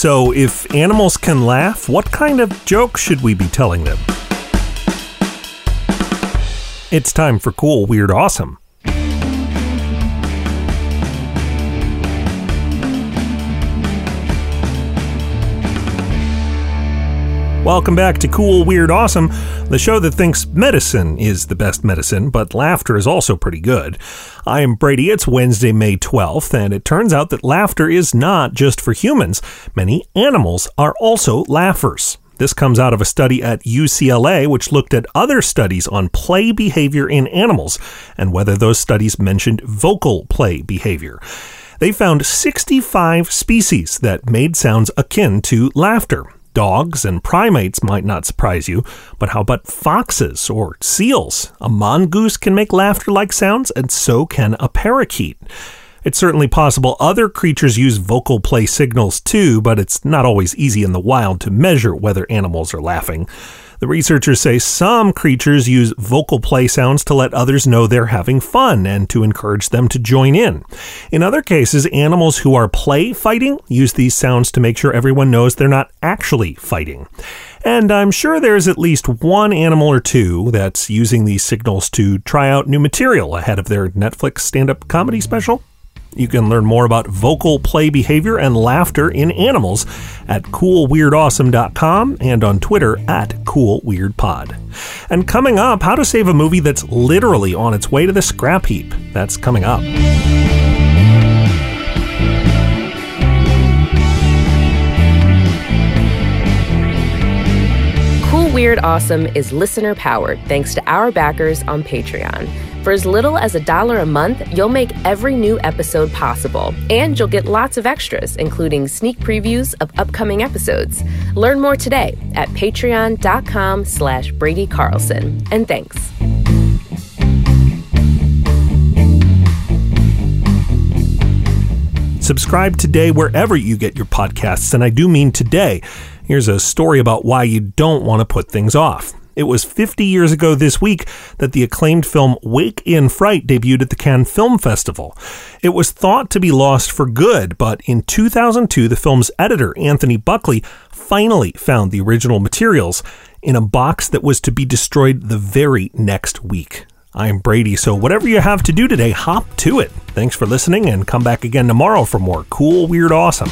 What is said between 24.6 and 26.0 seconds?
am Brady. It's Wednesday, May